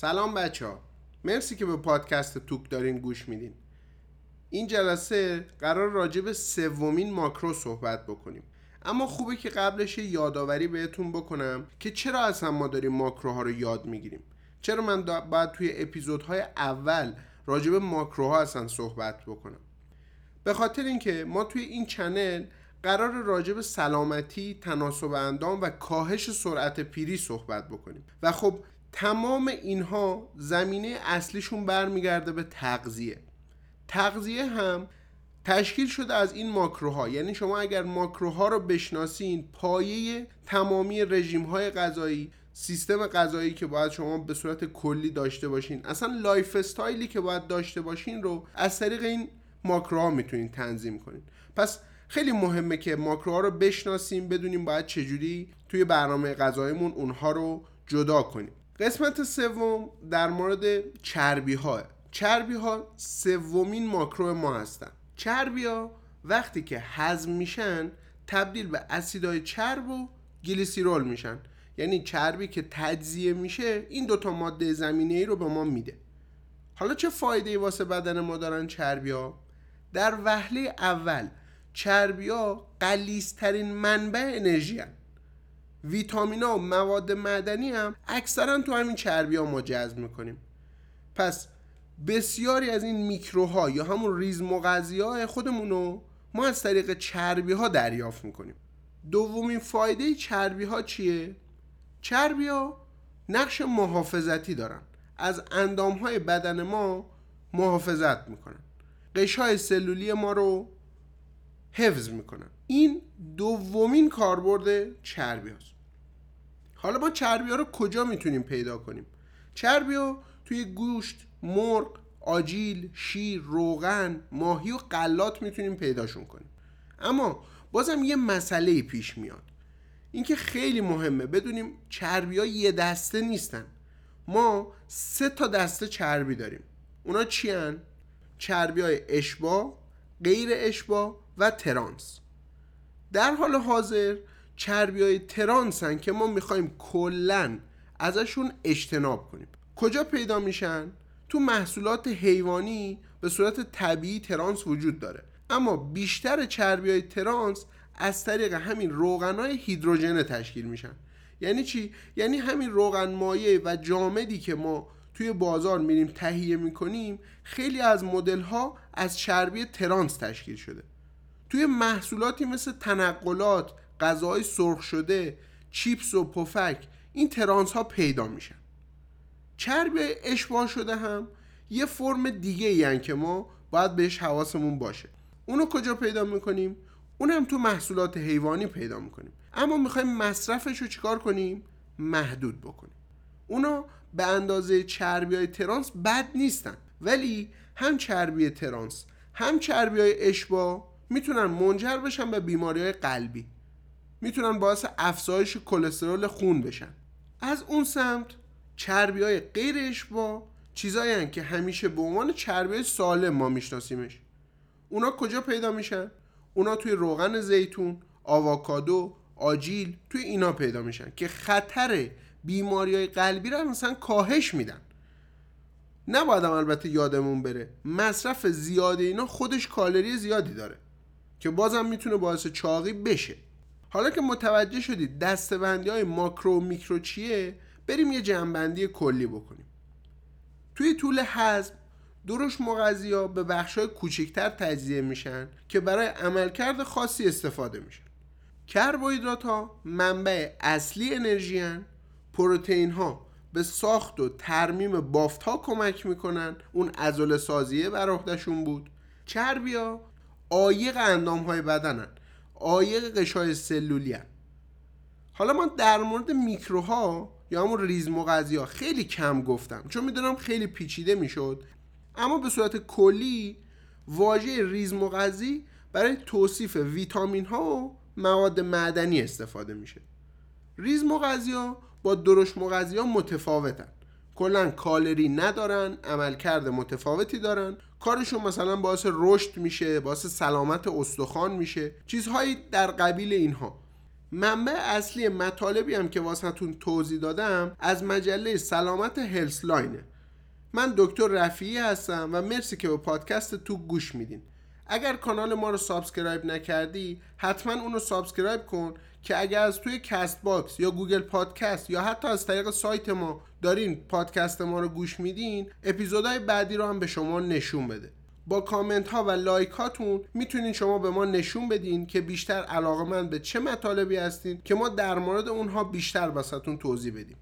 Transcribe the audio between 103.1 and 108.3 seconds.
نقش محافظتی دارن. از اندام های بدن ما محافظت